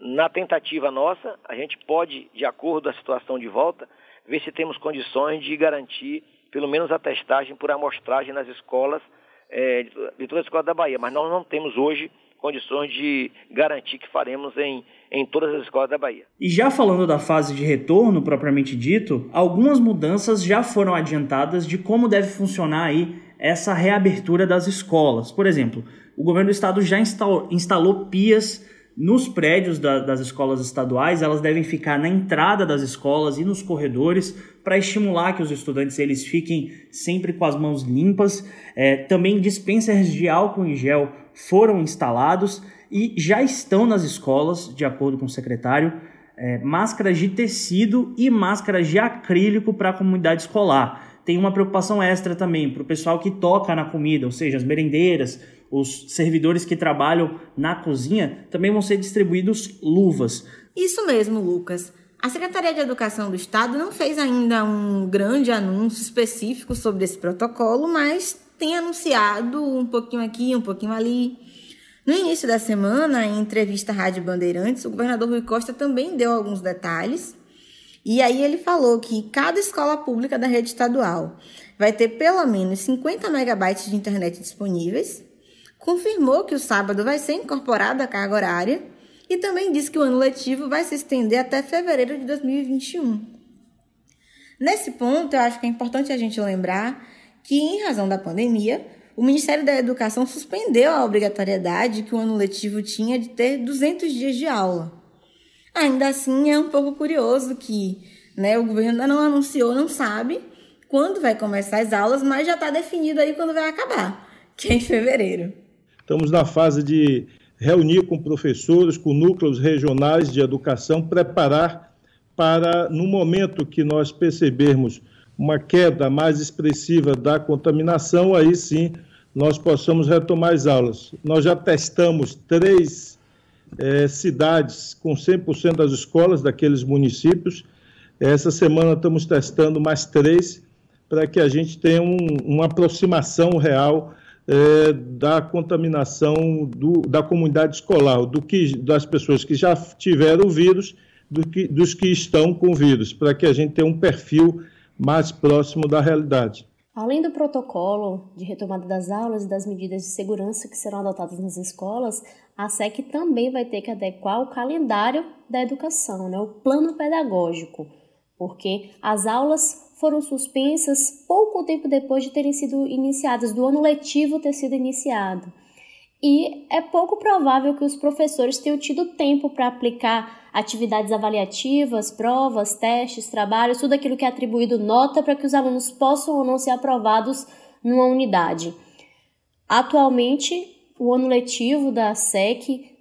na 0.00 0.28
tentativa 0.28 0.90
nossa, 0.90 1.38
a 1.44 1.54
gente 1.54 1.76
pode, 1.78 2.30
de 2.34 2.44
acordo 2.44 2.84
com 2.84 2.90
a 2.90 2.98
situação 2.98 3.38
de 3.38 3.48
volta, 3.48 3.88
ver 4.26 4.40
se 4.42 4.52
temos 4.52 4.76
condições 4.78 5.42
de 5.42 5.56
garantir 5.56 6.22
pelo 6.50 6.68
menos 6.68 6.90
a 6.90 6.98
testagem 6.98 7.54
por 7.56 7.70
amostragem 7.70 8.32
nas 8.32 8.48
escolas, 8.48 9.02
é, 9.50 9.84
de 10.18 10.26
toda 10.26 10.40
a 10.40 10.44
escola 10.44 10.62
da 10.62 10.74
Bahia. 10.74 10.98
Mas 10.98 11.12
nós 11.12 11.30
não 11.30 11.44
temos 11.44 11.76
hoje 11.76 12.10
condições 12.38 12.92
de 12.92 13.30
garantir 13.50 13.98
que 13.98 14.08
faremos 14.10 14.56
em, 14.56 14.84
em 15.12 15.26
todas 15.26 15.54
as 15.54 15.62
escolas 15.62 15.90
da 15.90 15.98
Bahia. 15.98 16.24
E 16.40 16.48
já 16.48 16.70
falando 16.70 17.06
da 17.06 17.18
fase 17.18 17.54
de 17.54 17.64
retorno 17.64 18.22
propriamente 18.22 18.76
dito, 18.76 19.28
algumas 19.32 19.78
mudanças 19.80 20.42
já 20.42 20.62
foram 20.62 20.94
adiantadas 20.94 21.66
de 21.66 21.76
como 21.76 22.08
deve 22.08 22.28
funcionar 22.28 22.84
aí 22.86 23.16
essa 23.38 23.74
reabertura 23.74 24.46
das 24.46 24.66
escolas. 24.66 25.30
Por 25.30 25.46
exemplo, 25.46 25.84
o 26.16 26.24
governo 26.24 26.48
do 26.48 26.52
estado 26.52 26.80
já 26.82 26.98
instalou, 26.98 27.48
instalou 27.50 28.06
pias 28.06 28.66
nos 28.96 29.28
prédios 29.28 29.78
da, 29.78 30.00
das 30.00 30.18
escolas 30.18 30.60
estaduais, 30.60 31.22
elas 31.22 31.40
devem 31.40 31.62
ficar 31.62 32.00
na 32.00 32.08
entrada 32.08 32.66
das 32.66 32.82
escolas 32.82 33.38
e 33.38 33.44
nos 33.44 33.62
corredores 33.62 34.36
para 34.64 34.76
estimular 34.76 35.34
que 35.34 35.42
os 35.42 35.52
estudantes 35.52 36.00
eles 36.00 36.26
fiquem 36.26 36.72
sempre 36.90 37.32
com 37.32 37.44
as 37.44 37.54
mãos 37.54 37.84
limpas. 37.84 38.44
É, 38.74 38.96
também 38.96 39.40
dispensers 39.40 40.12
de 40.12 40.28
álcool 40.28 40.66
em 40.66 40.74
gel 40.74 41.12
foram 41.38 41.80
instalados 41.80 42.60
e 42.90 43.14
já 43.16 43.42
estão 43.42 43.86
nas 43.86 44.02
escolas, 44.02 44.74
de 44.74 44.84
acordo 44.84 45.16
com 45.18 45.26
o 45.26 45.28
secretário, 45.28 45.92
é, 46.36 46.58
máscaras 46.58 47.16
de 47.18 47.28
tecido 47.28 48.14
e 48.16 48.28
máscaras 48.28 48.88
de 48.88 48.98
acrílico 48.98 49.72
para 49.72 49.90
a 49.90 49.92
comunidade 49.92 50.42
escolar. 50.42 51.20
Tem 51.24 51.38
uma 51.38 51.52
preocupação 51.52 52.02
extra 52.02 52.34
também 52.34 52.72
para 52.72 52.82
o 52.82 52.86
pessoal 52.86 53.20
que 53.20 53.30
toca 53.30 53.74
na 53.74 53.84
comida, 53.84 54.26
ou 54.26 54.32
seja, 54.32 54.56
as 54.56 54.64
merendeiras, 54.64 55.40
os 55.70 56.12
servidores 56.12 56.64
que 56.64 56.74
trabalham 56.74 57.38
na 57.56 57.76
cozinha, 57.76 58.46
também 58.50 58.72
vão 58.72 58.82
ser 58.82 58.96
distribuídos 58.96 59.78
luvas. 59.82 60.46
Isso 60.74 61.06
mesmo, 61.06 61.40
Lucas. 61.40 61.92
A 62.20 62.28
Secretaria 62.28 62.74
de 62.74 62.80
Educação 62.80 63.30
do 63.30 63.36
Estado 63.36 63.78
não 63.78 63.92
fez 63.92 64.18
ainda 64.18 64.64
um 64.64 65.06
grande 65.08 65.52
anúncio 65.52 66.02
específico 66.02 66.74
sobre 66.74 67.04
esse 67.04 67.16
protocolo, 67.16 67.86
mas 67.86 68.40
tem 68.58 68.76
anunciado 68.76 69.62
um 69.62 69.86
pouquinho 69.86 70.22
aqui, 70.22 70.54
um 70.54 70.60
pouquinho 70.60 70.92
ali. 70.92 71.38
No 72.04 72.12
início 72.12 72.48
da 72.48 72.58
semana, 72.58 73.24
em 73.24 73.38
entrevista 73.38 73.92
à 73.92 73.94
Rádio 73.94 74.22
Bandeirantes, 74.22 74.84
o 74.84 74.90
governador 74.90 75.28
Rui 75.28 75.42
Costa 75.42 75.72
também 75.72 76.16
deu 76.16 76.32
alguns 76.32 76.60
detalhes. 76.60 77.36
E 78.04 78.22
aí 78.22 78.42
ele 78.42 78.58
falou 78.58 78.98
que 78.98 79.22
cada 79.30 79.60
escola 79.60 79.98
pública 79.98 80.38
da 80.38 80.46
rede 80.46 80.68
estadual 80.68 81.36
vai 81.78 81.92
ter 81.92 82.08
pelo 82.08 82.44
menos 82.46 82.80
50 82.80 83.30
megabytes 83.30 83.90
de 83.90 83.96
internet 83.96 84.38
disponíveis 84.38 85.22
confirmou 85.78 86.44
que 86.44 86.54
o 86.54 86.58
sábado 86.58 87.04
vai 87.04 87.18
ser 87.18 87.34
incorporado 87.34 88.02
à 88.02 88.06
carga 88.06 88.34
horária 88.34 88.82
e 89.28 89.38
também 89.38 89.72
disse 89.72 89.90
que 89.90 89.98
o 89.98 90.02
ano 90.02 90.18
letivo 90.18 90.68
vai 90.68 90.84
se 90.84 90.94
estender 90.94 91.38
até 91.38 91.62
fevereiro 91.62 92.18
de 92.18 92.24
2021. 92.26 93.38
Nesse 94.58 94.92
ponto, 94.92 95.34
eu 95.34 95.40
acho 95.40 95.60
que 95.60 95.66
é 95.66 95.68
importante 95.68 96.12
a 96.12 96.16
gente 96.16 96.40
lembrar 96.40 97.06
que, 97.42 97.56
em 97.56 97.82
razão 97.84 98.08
da 98.08 98.18
pandemia, 98.18 98.86
o 99.16 99.22
Ministério 99.22 99.64
da 99.64 99.76
Educação 99.76 100.26
suspendeu 100.26 100.92
a 100.92 101.04
obrigatoriedade 101.04 102.02
que 102.02 102.14
o 102.14 102.18
ano 102.18 102.36
letivo 102.36 102.82
tinha 102.82 103.18
de 103.18 103.30
ter 103.30 103.58
200 103.58 104.12
dias 104.12 104.36
de 104.36 104.46
aula. 104.46 104.92
Ainda 105.74 106.08
assim, 106.08 106.50
é 106.50 106.58
um 106.58 106.68
pouco 106.68 106.92
curioso 106.92 107.56
que 107.56 107.98
né, 108.36 108.56
o 108.58 108.64
governo 108.64 108.90
ainda 108.90 109.06
não 109.06 109.18
anunciou, 109.18 109.74
não 109.74 109.88
sabe 109.88 110.40
quando 110.88 111.20
vai 111.20 111.34
começar 111.34 111.80
as 111.80 111.92
aulas, 111.92 112.22
mas 112.22 112.46
já 112.46 112.54
está 112.54 112.70
definido 112.70 113.20
aí 113.20 113.34
quando 113.34 113.52
vai 113.52 113.68
acabar, 113.68 114.28
que 114.56 114.68
é 114.68 114.74
em 114.74 114.80
fevereiro. 114.80 115.52
Estamos 116.00 116.30
na 116.30 116.44
fase 116.44 116.82
de 116.82 117.26
reunir 117.58 118.06
com 118.06 118.22
professores, 118.22 118.96
com 118.96 119.12
núcleos 119.12 119.58
regionais 119.58 120.32
de 120.32 120.40
educação, 120.40 121.02
preparar 121.02 121.92
para, 122.34 122.88
no 122.88 123.06
momento 123.06 123.66
que 123.66 123.82
nós 123.82 124.12
percebermos 124.12 125.02
uma 125.38 125.58
queda 125.58 126.10
mais 126.10 126.40
expressiva 126.40 127.14
da 127.14 127.38
contaminação, 127.38 128.34
aí 128.34 128.56
sim 128.56 128.92
nós 129.34 129.56
possamos 129.56 130.08
retomar 130.08 130.52
as 130.52 130.66
aulas. 130.66 131.14
Nós 131.22 131.44
já 131.44 131.54
testamos 131.54 132.34
três 132.34 133.16
é, 133.78 134.08
cidades 134.08 134.94
com 134.94 135.14
100% 135.14 135.76
das 135.76 135.92
escolas 135.92 136.42
daqueles 136.42 136.82
municípios. 136.82 137.64
Essa 138.18 138.50
semana 138.50 138.94
estamos 138.94 139.26
testando 139.26 139.80
mais 139.80 140.04
três 140.04 140.60
para 141.08 141.26
que 141.26 141.38
a 141.38 141.48
gente 141.48 141.78
tenha 141.78 142.02
um, 142.02 142.16
uma 142.44 142.64
aproximação 142.64 143.56
real 143.58 144.14
é, 144.46 144.92
da 144.92 145.40
contaminação 145.40 146.64
do, 146.64 147.02
da 147.02 147.22
comunidade 147.22 147.76
escolar, 147.76 148.24
do 148.26 148.42
que, 148.42 148.76
das 148.76 149.06
pessoas 149.06 149.44
que 149.44 149.54
já 149.54 149.76
tiveram 149.76 150.46
o 150.46 150.50
vírus, 150.50 150.96
do 151.30 151.46
que, 151.46 151.68
dos 151.68 151.94
que 151.94 152.08
estão 152.08 152.52
com 152.52 152.72
o 152.72 152.74
vírus, 152.74 153.12
para 153.12 153.34
que 153.34 153.46
a 153.46 153.52
gente 153.52 153.74
tenha 153.74 153.86
um 153.86 153.98
perfil 153.98 154.62
mais 154.98 155.30
próximo 155.30 155.86
da 155.86 156.00
realidade. 156.00 156.66
Além 156.94 157.22
do 157.22 157.30
protocolo 157.30 158.32
de 158.36 158.44
retomada 158.44 158.84
das 158.84 159.08
aulas 159.08 159.44
e 159.44 159.48
das 159.48 159.64
medidas 159.64 160.02
de 160.02 160.08
segurança 160.08 160.68
que 160.68 160.76
serão 160.76 160.98
adotadas 160.98 161.38
nas 161.38 161.56
escolas, 161.56 162.24
a 162.56 162.68
SEC 162.68 163.02
também 163.12 163.52
vai 163.52 163.64
ter 163.64 163.82
que 163.82 163.90
adequar 163.92 164.42
o 164.42 164.50
calendário 164.50 165.24
da 165.48 165.62
educação, 165.62 166.28
né, 166.28 166.40
o 166.40 166.48
plano 166.48 166.94
pedagógico, 166.94 167.86
porque 168.36 168.90
as 169.00 169.28
aulas 169.28 169.92
foram 170.00 170.20
suspensas 170.20 171.24
pouco 171.26 171.64
tempo 171.64 171.88
depois 171.88 172.24
de 172.24 172.30
terem 172.30 172.52
sido 172.52 172.84
iniciadas, 172.86 173.52
do 173.52 173.64
ano 173.64 173.80
letivo 173.80 174.40
ter 174.40 174.52
sido 174.52 174.74
iniciado. 174.74 175.52
E 176.22 176.66
é 176.70 176.80
pouco 176.80 177.16
provável 177.16 177.74
que 177.74 177.84
os 177.84 177.94
professores 177.94 178.58
tenham 178.58 178.76
tido 178.76 179.14
tempo 179.14 179.50
para 179.50 179.68
aplicar 179.68 180.48
atividades 180.52 181.12
avaliativas, 181.12 182.10
provas, 182.10 182.74
testes, 182.74 183.28
trabalhos, 183.28 183.78
tudo 183.78 183.92
aquilo 183.92 184.16
que 184.16 184.24
é 184.24 184.28
atribuído 184.28 184.78
nota 184.78 185.22
para 185.22 185.36
que 185.36 185.46
os 185.46 185.54
alunos 185.54 185.90
possam 185.90 186.36
ou 186.36 186.44
não 186.44 186.58
ser 186.58 186.70
aprovados 186.70 187.46
numa 187.84 188.06
unidade. 188.06 188.74
Atualmente, 189.68 190.76
o 190.98 191.14
ano 191.14 191.28
letivo 191.28 191.92
da 191.92 192.14
SEC 192.14 192.96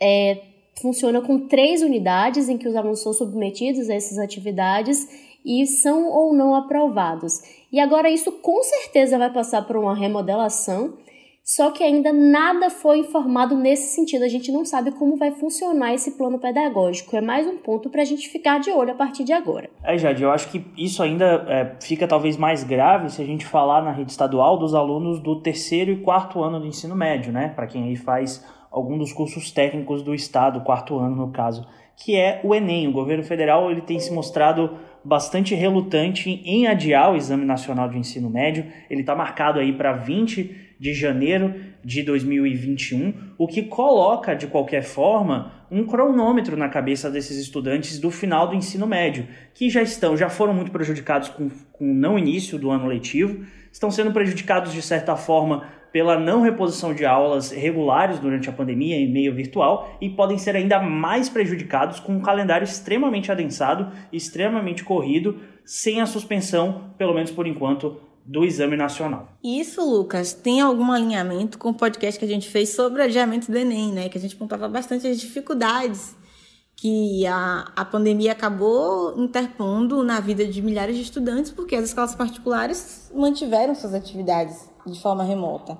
é, 0.00 0.42
funciona 0.80 1.20
com 1.20 1.46
três 1.46 1.82
unidades 1.82 2.48
em 2.48 2.56
que 2.56 2.68
os 2.68 2.74
alunos 2.74 3.02
são 3.02 3.12
submetidos 3.12 3.90
a 3.90 3.94
essas 3.94 4.18
atividades 4.18 5.06
e 5.44 5.66
são 5.66 6.10
ou 6.10 6.32
não 6.32 6.54
aprovados. 6.54 7.42
E 7.70 7.78
agora 7.78 8.08
isso 8.08 8.32
com 8.32 8.62
certeza 8.62 9.18
vai 9.18 9.30
passar 9.30 9.66
por 9.66 9.76
uma 9.76 9.94
remodelação, 9.94 10.96
só 11.44 11.70
que 11.70 11.84
ainda 11.84 12.10
nada 12.10 12.70
foi 12.70 13.00
informado 13.00 13.54
nesse 13.54 13.94
sentido. 13.94 14.24
A 14.24 14.28
gente 14.28 14.50
não 14.50 14.64
sabe 14.64 14.92
como 14.92 15.14
vai 15.14 15.30
funcionar 15.30 15.92
esse 15.92 16.12
plano 16.12 16.38
pedagógico. 16.38 17.14
É 17.14 17.20
mais 17.20 17.46
um 17.46 17.58
ponto 17.58 17.90
para 17.90 18.00
a 18.00 18.04
gente 18.04 18.30
ficar 18.30 18.58
de 18.60 18.70
olho 18.70 18.92
a 18.92 18.94
partir 18.94 19.24
de 19.24 19.32
agora. 19.34 19.68
É, 19.82 19.98
Jade, 19.98 20.22
eu 20.22 20.32
acho 20.32 20.50
que 20.50 20.64
isso 20.74 21.02
ainda 21.02 21.44
é, 21.46 21.76
fica 21.82 22.08
talvez 22.08 22.38
mais 22.38 22.64
grave 22.64 23.10
se 23.10 23.20
a 23.20 23.26
gente 23.26 23.44
falar 23.44 23.82
na 23.82 23.92
rede 23.92 24.10
estadual 24.10 24.56
dos 24.56 24.74
alunos 24.74 25.20
do 25.20 25.38
terceiro 25.38 25.92
e 25.92 26.00
quarto 26.00 26.42
ano 26.42 26.58
do 26.58 26.66
ensino 26.66 26.96
médio, 26.96 27.30
né? 27.30 27.52
Para 27.54 27.66
quem 27.66 27.84
aí 27.84 27.96
faz 27.96 28.42
algum 28.70 28.96
dos 28.96 29.12
cursos 29.12 29.52
técnicos 29.52 30.02
do 30.02 30.14
estado, 30.14 30.62
quarto 30.62 30.98
ano 30.98 31.14
no 31.14 31.30
caso, 31.30 31.68
que 31.94 32.16
é 32.16 32.40
o 32.42 32.54
Enem. 32.54 32.88
O 32.88 32.92
governo 32.92 33.22
federal 33.22 33.70
ele 33.70 33.82
tem 33.82 34.00
se 34.00 34.10
mostrado 34.10 34.78
bastante 35.04 35.54
relutante 35.54 36.40
em 36.42 36.66
adiar 36.66 37.12
o 37.12 37.16
Exame 37.16 37.44
Nacional 37.44 37.90
de 37.90 37.98
Ensino 37.98 38.30
Médio. 38.30 38.64
Ele 38.88 39.02
está 39.02 39.14
marcado 39.14 39.60
aí 39.60 39.74
para 39.74 39.92
20 39.92 40.63
de 40.78 40.92
janeiro 40.92 41.54
de 41.84 42.02
2021, 42.02 43.14
o 43.38 43.46
que 43.46 43.62
coloca, 43.62 44.34
de 44.34 44.46
qualquer 44.46 44.82
forma, 44.82 45.52
um 45.70 45.84
cronômetro 45.84 46.56
na 46.56 46.68
cabeça 46.68 47.10
desses 47.10 47.38
estudantes 47.38 47.98
do 47.98 48.10
final 48.10 48.48
do 48.48 48.54
ensino 48.54 48.86
médio, 48.86 49.26
que 49.54 49.68
já 49.68 49.82
estão, 49.82 50.16
já 50.16 50.28
foram 50.28 50.54
muito 50.54 50.70
prejudicados 50.70 51.28
com, 51.28 51.50
com 51.72 51.90
o 51.90 51.94
não 51.94 52.18
início 52.18 52.58
do 52.58 52.70
ano 52.70 52.86
letivo, 52.86 53.44
estão 53.72 53.90
sendo 53.90 54.12
prejudicados 54.12 54.72
de 54.72 54.82
certa 54.82 55.16
forma 55.16 55.66
pela 55.94 56.18
não 56.18 56.42
reposição 56.42 56.92
de 56.92 57.06
aulas 57.06 57.52
regulares 57.52 58.18
durante 58.18 58.50
a 58.50 58.52
pandemia 58.52 58.96
em 58.96 59.08
meio 59.08 59.32
virtual 59.32 59.96
e 60.00 60.10
podem 60.10 60.36
ser 60.36 60.56
ainda 60.56 60.80
mais 60.80 61.28
prejudicados 61.28 62.00
com 62.00 62.16
um 62.16 62.20
calendário 62.20 62.64
extremamente 62.64 63.30
adensado, 63.30 63.92
extremamente 64.12 64.82
corrido, 64.82 65.38
sem 65.64 66.00
a 66.00 66.06
suspensão, 66.06 66.90
pelo 66.98 67.14
menos 67.14 67.30
por 67.30 67.46
enquanto, 67.46 67.96
do 68.24 68.44
exame 68.44 68.76
nacional. 68.76 69.28
Isso, 69.42 69.84
Lucas, 69.84 70.32
tem 70.32 70.60
algum 70.60 70.90
alinhamento 70.90 71.58
com 71.58 71.70
o 71.70 71.74
podcast 71.74 72.18
que 72.18 72.24
a 72.24 72.28
gente 72.28 72.48
fez 72.48 72.70
sobre 72.70 73.02
o 73.02 73.04
adiamento 73.04 73.50
do 73.50 73.58
Enem, 73.58 73.92
né? 73.92 74.08
Que 74.08 74.16
a 74.16 74.20
gente 74.20 74.34
apontava 74.34 74.68
bastante 74.68 75.06
as 75.06 75.20
dificuldades 75.20 76.16
que 76.76 77.26
a, 77.26 77.70
a 77.76 77.84
pandemia 77.84 78.32
acabou 78.32 79.18
interpondo 79.18 80.02
na 80.02 80.20
vida 80.20 80.46
de 80.46 80.60
milhares 80.60 80.96
de 80.96 81.02
estudantes, 81.02 81.50
porque 81.50 81.76
as 81.76 81.84
escolas 81.84 82.14
particulares 82.14 83.10
mantiveram 83.14 83.74
suas 83.74 83.94
atividades 83.94 84.68
de 84.86 85.00
forma 85.00 85.22
remota. 85.22 85.78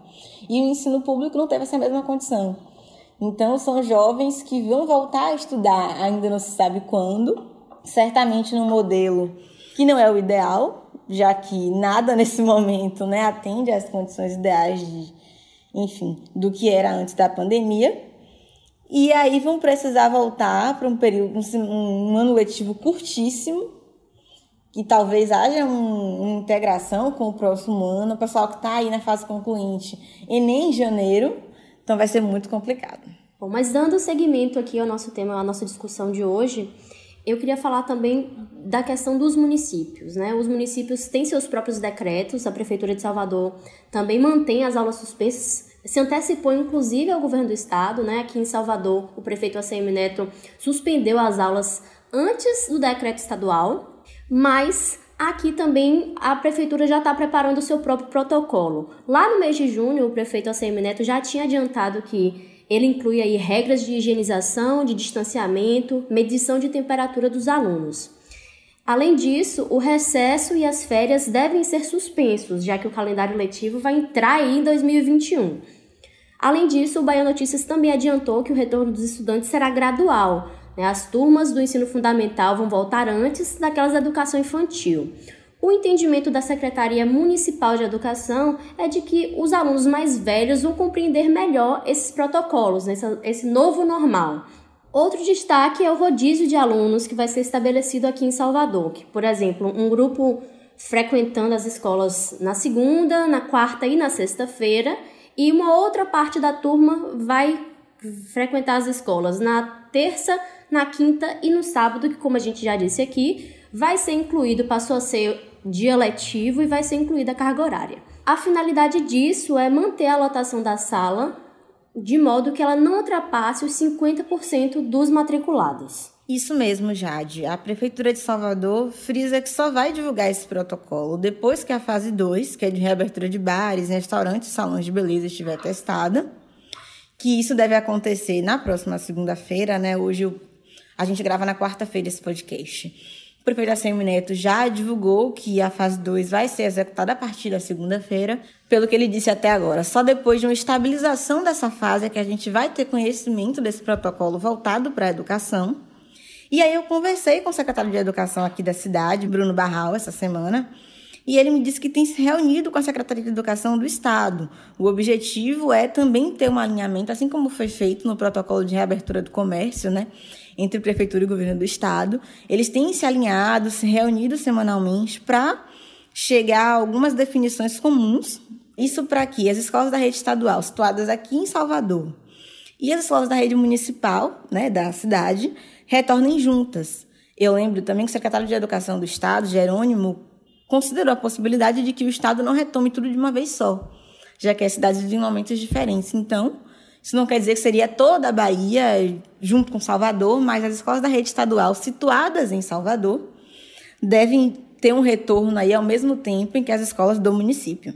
E 0.49 0.61
o 0.61 0.71
ensino 0.71 1.01
público 1.01 1.37
não 1.37 1.49
teve 1.49 1.65
essa 1.65 1.79
mesma 1.79 2.03
condição. 2.03 2.57
Então, 3.21 3.59
são 3.59 3.83
jovens 3.83 4.43
que 4.43 4.63
vão 4.63 4.87
voltar 4.87 5.27
a 5.27 5.35
estudar, 5.35 6.03
ainda 6.03 6.29
não 6.29 6.39
se 6.39 6.53
sabe 6.53 6.81
quando, 6.81 7.51
certamente 7.85 8.55
num 8.55 8.69
modelo 8.69 9.37
que 9.75 9.85
não 9.85 9.99
é 9.99 10.11
o 10.11 10.17
ideal, 10.17 10.91
já 11.09 11.35
que 11.35 11.71
nada 11.71 12.15
nesse 12.17 12.43
momento 12.43 13.07
né, 13.07 13.23
atende 13.23 13.71
às 13.71 13.89
condições 13.89 14.35
ideais 14.35 14.81
de, 14.81 15.13
enfim, 15.75 16.23
do 16.35 16.51
que 16.51 16.69
era 16.69 16.93
antes 16.93 17.15
da 17.15 17.29
pandemia. 17.29 18.13
E 18.89 19.13
aí 19.13 19.41
vão 19.41 19.59
precisar 19.59 20.09
voltar 20.09 20.79
para 20.79 20.87
um 20.87 20.97
período, 20.97 21.39
um, 21.39 22.13
um, 22.13 22.17
ano 22.17 22.35
letivo 22.35 22.75
curtíssimo, 22.75 23.73
que 24.73 24.85
talvez 24.85 25.33
haja 25.33 25.65
um, 25.65 26.23
uma 26.23 26.41
integração 26.41 27.11
com 27.11 27.29
o 27.29 27.33
próximo 27.33 27.85
ano, 27.85 28.15
o 28.15 28.19
pessoal 28.19 28.49
que 28.49 28.57
está 28.57 28.77
aí 28.77 28.91
na 28.91 29.01
fase 29.01 29.25
concluinte, 29.25 29.99
e 30.29 30.39
nem 30.39 30.69
em 30.69 30.73
janeiro, 30.73 31.39
então 31.83 31.97
vai 31.97 32.07
ser 32.07 32.21
muito 32.21 32.49
complicado. 32.49 33.03
Bom, 33.41 33.49
mas 33.49 33.73
dando 33.73 33.99
seguimento 33.99 34.59
aqui 34.59 34.79
ao 34.79 34.87
nosso 34.87 35.11
tema, 35.11 35.35
à 35.35 35.43
nossa 35.43 35.65
discussão 35.65 36.13
de 36.13 36.25
hoje, 36.25 36.73
eu 37.27 37.39
queria 37.39 37.57
falar 37.57 37.85
também 37.85 38.37
da 38.53 38.83
questão 38.83 39.17
dos 39.17 39.35
municípios, 39.35 40.17
né? 40.17 40.35
Os 40.35 40.47
municípios 40.47 41.09
têm 41.09 41.25
seus 41.25 41.47
próprios 41.47 41.79
decretos, 41.79 42.47
a 42.47 42.53
Prefeitura 42.53 42.95
de 42.95 43.01
Salvador 43.01 43.55
também 43.91 44.19
mantém 44.19 44.65
as 44.65 44.77
aulas 44.77 44.97
suspensas, 44.97 45.71
se 45.85 46.01
antecipou 46.01 46.53
inclusive 46.53 47.11
ao 47.11 47.21
governo 47.21 47.47
do 47.47 47.53
estado, 47.53 48.03
né? 48.03 48.21
Aqui 48.21 48.39
em 48.39 48.45
Salvador, 48.45 49.11
o 49.17 49.23
prefeito 49.23 49.59
ACM 49.59 49.91
Neto 49.91 50.29
suspendeu 50.59 51.19
as 51.19 51.39
aulas 51.39 51.83
antes 52.13 52.69
do 52.69 52.79
decreto 52.79 53.19
estadual, 53.19 54.03
mas 54.31 54.99
aqui 55.19 55.53
também 55.53 56.15
a 56.21 56.37
prefeitura 56.37 56.87
já 56.87 56.99
está 56.99 57.15
preparando 57.15 57.59
o 57.59 57.63
seu 57.63 57.79
próprio 57.79 58.09
protocolo. 58.09 58.91
Lá 59.09 59.31
no 59.31 59.41
mês 59.41 59.57
de 59.57 59.69
junho, 59.69 60.07
o 60.07 60.11
prefeito 60.11 60.51
ACM 60.51 60.81
Neto 60.81 61.03
já 61.03 61.21
tinha 61.21 61.45
adiantado 61.45 62.03
que 62.03 62.54
ele 62.69 62.87
inclui 62.87 63.21
aí 63.21 63.37
regras 63.37 63.85
de 63.85 63.93
higienização, 63.95 64.85
de 64.85 64.95
distanciamento, 64.95 66.05
medição 66.11 66.59
de 66.59 66.69
temperatura 66.69 67.29
dos 67.29 67.49
alunos. 67.49 68.11
Além 68.87 69.17
disso, 69.17 69.67
o 69.71 69.79
recesso 69.79 70.55
e 70.55 70.65
as 70.65 70.85
férias 70.85 71.27
devem 71.27 71.65
ser 71.65 71.85
suspensos, 71.85 72.63
já 72.63 72.77
que 72.77 72.87
o 72.87 72.91
calendário 72.91 73.37
letivo 73.37 73.79
vai 73.79 73.97
entrar 73.97 74.35
aí 74.35 74.59
em 74.59 74.63
2021. 74.63 75.61
Além 76.39 76.69
disso, 76.69 77.01
o 77.01 77.03
Bahia 77.03 77.25
Notícias 77.25 77.65
também 77.65 77.91
adiantou 77.91 78.43
que 78.43 78.53
o 78.53 78.55
retorno 78.55 78.93
dos 78.93 79.03
estudantes 79.03 79.49
será 79.49 79.71
gradual. 79.71 80.51
Né? 80.77 80.85
As 80.85 81.11
turmas 81.11 81.53
do 81.53 81.61
ensino 81.63 81.87
fundamental 81.87 82.57
vão 82.57 82.69
voltar 82.69 83.09
antes 83.09 83.57
daquelas 83.59 83.93
da 83.93 83.99
educação 83.99 84.39
infantil. 84.39 85.15
O 85.65 85.73
entendimento 85.73 86.31
da 86.31 86.43
Secretaria 86.43 87.07
Municipal 87.07 87.75
de 87.75 87.85
Educação 87.85 88.59
é 88.77 88.87
de 88.87 89.01
que 89.01 89.35
os 89.39 89.51
alunos 89.51 89.87
mais 89.87 90.19
velhos 90.19 90.61
vão 90.61 90.75
compreender 90.75 91.27
melhor 91.27 91.83
esses 91.87 92.11
protocolos, 92.11 92.87
esse 93.23 93.47
novo 93.47 93.83
normal. 93.83 94.45
Outro 94.93 95.25
destaque 95.25 95.83
é 95.83 95.91
o 95.91 95.97
rodízio 95.97 96.47
de 96.47 96.55
alunos 96.55 97.07
que 97.07 97.15
vai 97.15 97.27
ser 97.29 97.41
estabelecido 97.41 98.07
aqui 98.07 98.27
em 98.27 98.31
Salvador, 98.31 98.93
que, 98.93 99.07
por 99.07 99.25
exemplo, 99.25 99.73
um 99.75 99.89
grupo 99.89 100.43
frequentando 100.77 101.55
as 101.55 101.65
escolas 101.65 102.37
na 102.41 102.53
segunda, 102.53 103.27
na 103.27 103.41
quarta 103.41 103.87
e 103.87 103.97
na 103.97 104.11
sexta-feira, 104.11 104.99
e 105.35 105.51
uma 105.51 105.79
outra 105.79 106.05
parte 106.05 106.39
da 106.39 106.53
turma 106.53 107.15
vai 107.15 107.59
frequentar 108.35 108.77
as 108.77 108.87
escolas 108.87 109.41
na 109.41 109.63
terça, 109.91 110.39
na 110.71 110.85
quinta 110.85 111.39
e 111.43 111.49
no 111.49 111.63
sábado, 111.63 112.11
que 112.11 112.17
como 112.17 112.37
a 112.37 112.41
gente 112.41 112.63
já 112.63 112.77
disse 112.77 113.01
aqui, 113.01 113.51
vai 113.73 113.97
ser 113.97 114.13
incluído, 114.13 114.65
passou 114.65 114.97
a 114.97 115.01
ser 115.01 115.54
dia 115.65 115.97
letivo 115.97 116.63
e 116.63 116.67
vai 116.67 116.83
ser 116.83 116.97
incluída 116.97 117.33
a 117.33 117.35
carga 117.35 117.63
horária. 117.63 117.99
A 118.25 118.37
finalidade 118.37 119.01
disso 119.01 119.59
é 119.59 119.69
manter 119.69 120.07
a 120.07 120.17
lotação 120.17 120.63
da 120.63 120.77
sala 120.77 121.45
de 121.95 122.19
modo 122.19 122.53
que 122.53 122.63
ela 122.63 122.75
não 122.75 122.99
ultrapasse 122.99 123.65
os 123.65 123.73
50% 123.73 124.89
dos 124.89 125.09
matriculados. 125.09 126.11
Isso 126.29 126.55
mesmo, 126.55 126.95
Jade. 126.95 127.45
A 127.45 127.57
Prefeitura 127.57 128.13
de 128.13 128.19
Salvador 128.19 128.91
frisa 128.91 129.41
que 129.41 129.49
só 129.49 129.71
vai 129.71 129.93
divulgar 129.93 130.31
esse 130.31 130.47
protocolo 130.47 131.17
depois 131.17 131.63
que 131.63 131.73
a 131.73 131.79
fase 131.79 132.11
2, 132.11 132.57
que 132.57 132.65
é 132.65 132.71
de 132.71 132.81
reabertura 132.81 133.29
de 133.29 133.39
bares, 133.39 133.91
restaurantes 133.91 134.49
e 134.49 134.53
salões 134.53 134.85
de 134.85 134.91
beleza, 134.91 135.27
estiver 135.27 135.59
testada. 135.59 136.33
Que 137.19 137.39
isso 137.39 137.55
deve 137.55 137.75
acontecer 137.75 138.43
na 138.43 138.59
próxima 138.59 138.99
segunda-feira, 138.99 139.79
né? 139.79 139.97
Hoje 139.97 140.35
a 140.97 141.05
gente 141.05 141.23
grava 141.23 141.45
na 141.45 141.55
quarta-feira 141.55 142.09
esse 142.09 142.23
podcast. 142.23 143.24
O 143.45 143.53
prefeito 143.55 143.73
ACM 143.73 144.03
Neto 144.03 144.33
já 144.33 144.67
divulgou 144.69 145.31
que 145.31 145.61
a 145.61 145.69
fase 145.69 145.99
2 145.99 146.31
vai 146.31 146.49
ser 146.49 146.63
executada 146.63 147.13
a 147.13 147.15
partir 147.15 147.51
da 147.51 147.61
segunda-feira, 147.61 148.41
pelo 148.71 148.89
que 148.89 148.95
ele 148.95 149.07
disse 149.07 149.29
até 149.29 149.51
agora. 149.51 149.85
Só 149.85 150.03
depois 150.03 150.41
de 150.41 150.47
uma 150.47 150.53
estabilização 150.55 151.45
dessa 151.45 151.71
fase 151.71 152.07
é 152.07 152.09
que 152.09 152.19
a 152.19 152.25
gente 152.25 152.49
vai 152.49 152.71
ter 152.71 152.87
conhecimento 152.87 153.61
desse 153.61 153.83
protocolo 153.83 154.39
voltado 154.39 154.93
para 154.93 155.09
a 155.09 155.11
educação. 155.11 155.77
E 156.51 156.63
aí 156.63 156.73
eu 156.73 156.85
conversei 156.85 157.43
com 157.43 157.51
o 157.51 157.53
secretário 157.53 157.91
de 157.91 157.99
Educação 157.99 158.47
aqui 158.47 158.63
da 158.63 158.73
cidade, 158.73 159.29
Bruno 159.29 159.53
Barral, 159.53 159.95
essa 159.95 160.11
semana, 160.11 160.71
e 161.27 161.37
ele 161.37 161.51
me 161.51 161.63
disse 161.63 161.79
que 161.79 161.91
tem 161.91 162.07
se 162.07 162.23
reunido 162.23 162.71
com 162.71 162.79
a 162.79 162.83
Secretaria 162.83 163.25
de 163.25 163.29
Educação 163.29 163.77
do 163.77 163.85
Estado. 163.85 164.49
O 164.79 164.87
objetivo 164.87 165.71
é 165.71 165.87
também 165.87 166.33
ter 166.33 166.49
um 166.49 166.59
alinhamento, 166.59 167.13
assim 167.13 167.29
como 167.29 167.51
foi 167.51 167.69
feito 167.69 168.09
no 168.09 168.17
protocolo 168.17 168.65
de 168.65 168.75
reabertura 168.75 169.21
do 169.21 169.31
comércio, 169.31 169.91
né? 169.91 170.07
Entre 170.57 170.81
Prefeitura 170.81 171.25
e 171.25 171.27
Governo 171.27 171.59
do 171.59 171.65
Estado. 171.65 172.21
Eles 172.49 172.69
têm 172.69 172.93
se 172.93 173.05
alinhado, 173.05 173.71
se 173.71 173.87
reunido 173.87 174.37
semanalmente 174.37 175.21
para 175.21 175.65
chegar 176.13 176.67
a 176.67 176.75
algumas 176.75 177.15
definições 177.15 177.81
comuns. 177.81 178.41
Isso 178.77 179.05
para 179.05 179.25
que 179.27 179.49
as 179.49 179.59
escolas 179.59 179.91
da 179.91 179.97
rede 179.97 180.17
estadual, 180.17 180.63
situadas 180.63 181.09
aqui 181.09 181.37
em 181.37 181.47
Salvador, 181.47 182.13
e 182.81 182.93
as 182.93 183.03
escolas 183.03 183.29
da 183.29 183.35
rede 183.35 183.55
municipal, 183.55 184.45
né, 184.51 184.69
da 184.69 184.93
cidade, 184.93 185.53
retornem 185.87 186.41
juntas. 186.41 187.07
Eu 187.37 187.55
lembro 187.55 187.83
também 187.83 188.05
que 188.05 188.11
o 188.11 188.13
secretário 188.13 188.47
de 188.47 188.55
Educação 188.55 188.99
do 188.99 189.05
Estado, 189.05 189.47
Jerônimo, 189.47 190.25
considerou 190.67 191.13
a 191.13 191.17
possibilidade 191.17 191.83
de 191.83 191.93
que 191.93 192.05
o 192.05 192.09
Estado 192.09 192.43
não 192.43 192.53
retome 192.53 192.91
tudo 192.91 193.11
de 193.11 193.17
uma 193.17 193.31
vez 193.31 193.51
só, 193.51 193.91
já 194.39 194.55
que 194.55 194.65
as 194.65 194.73
cidades 194.73 195.01
vivem 195.01 195.21
momentos 195.21 195.59
diferentes. 195.59 196.15
Então, 196.15 196.61
isso 197.05 197.15
não 197.15 197.27
quer 197.27 197.39
dizer 197.39 197.53
que 197.53 197.61
seria 197.61 197.87
toda 197.87 198.31
a 198.31 198.33
Bahia 198.33 198.83
junto 199.39 199.71
com 199.71 199.79
Salvador, 199.79 200.41
mas 200.41 200.65
as 200.65 200.77
escolas 200.77 201.03
da 201.03 201.09
rede 201.09 201.29
estadual 201.29 201.75
situadas 201.75 202.51
em 202.51 202.63
Salvador 202.63 203.29
devem 204.03 204.53
ter 204.81 204.95
um 204.95 205.03
retorno 205.03 205.59
aí 205.59 205.75
ao 205.75 205.83
mesmo 205.83 206.17
tempo 206.17 206.57
em 206.57 206.65
que 206.65 206.73
as 206.73 206.81
escolas 206.81 207.19
do 207.19 207.31
município. 207.31 207.93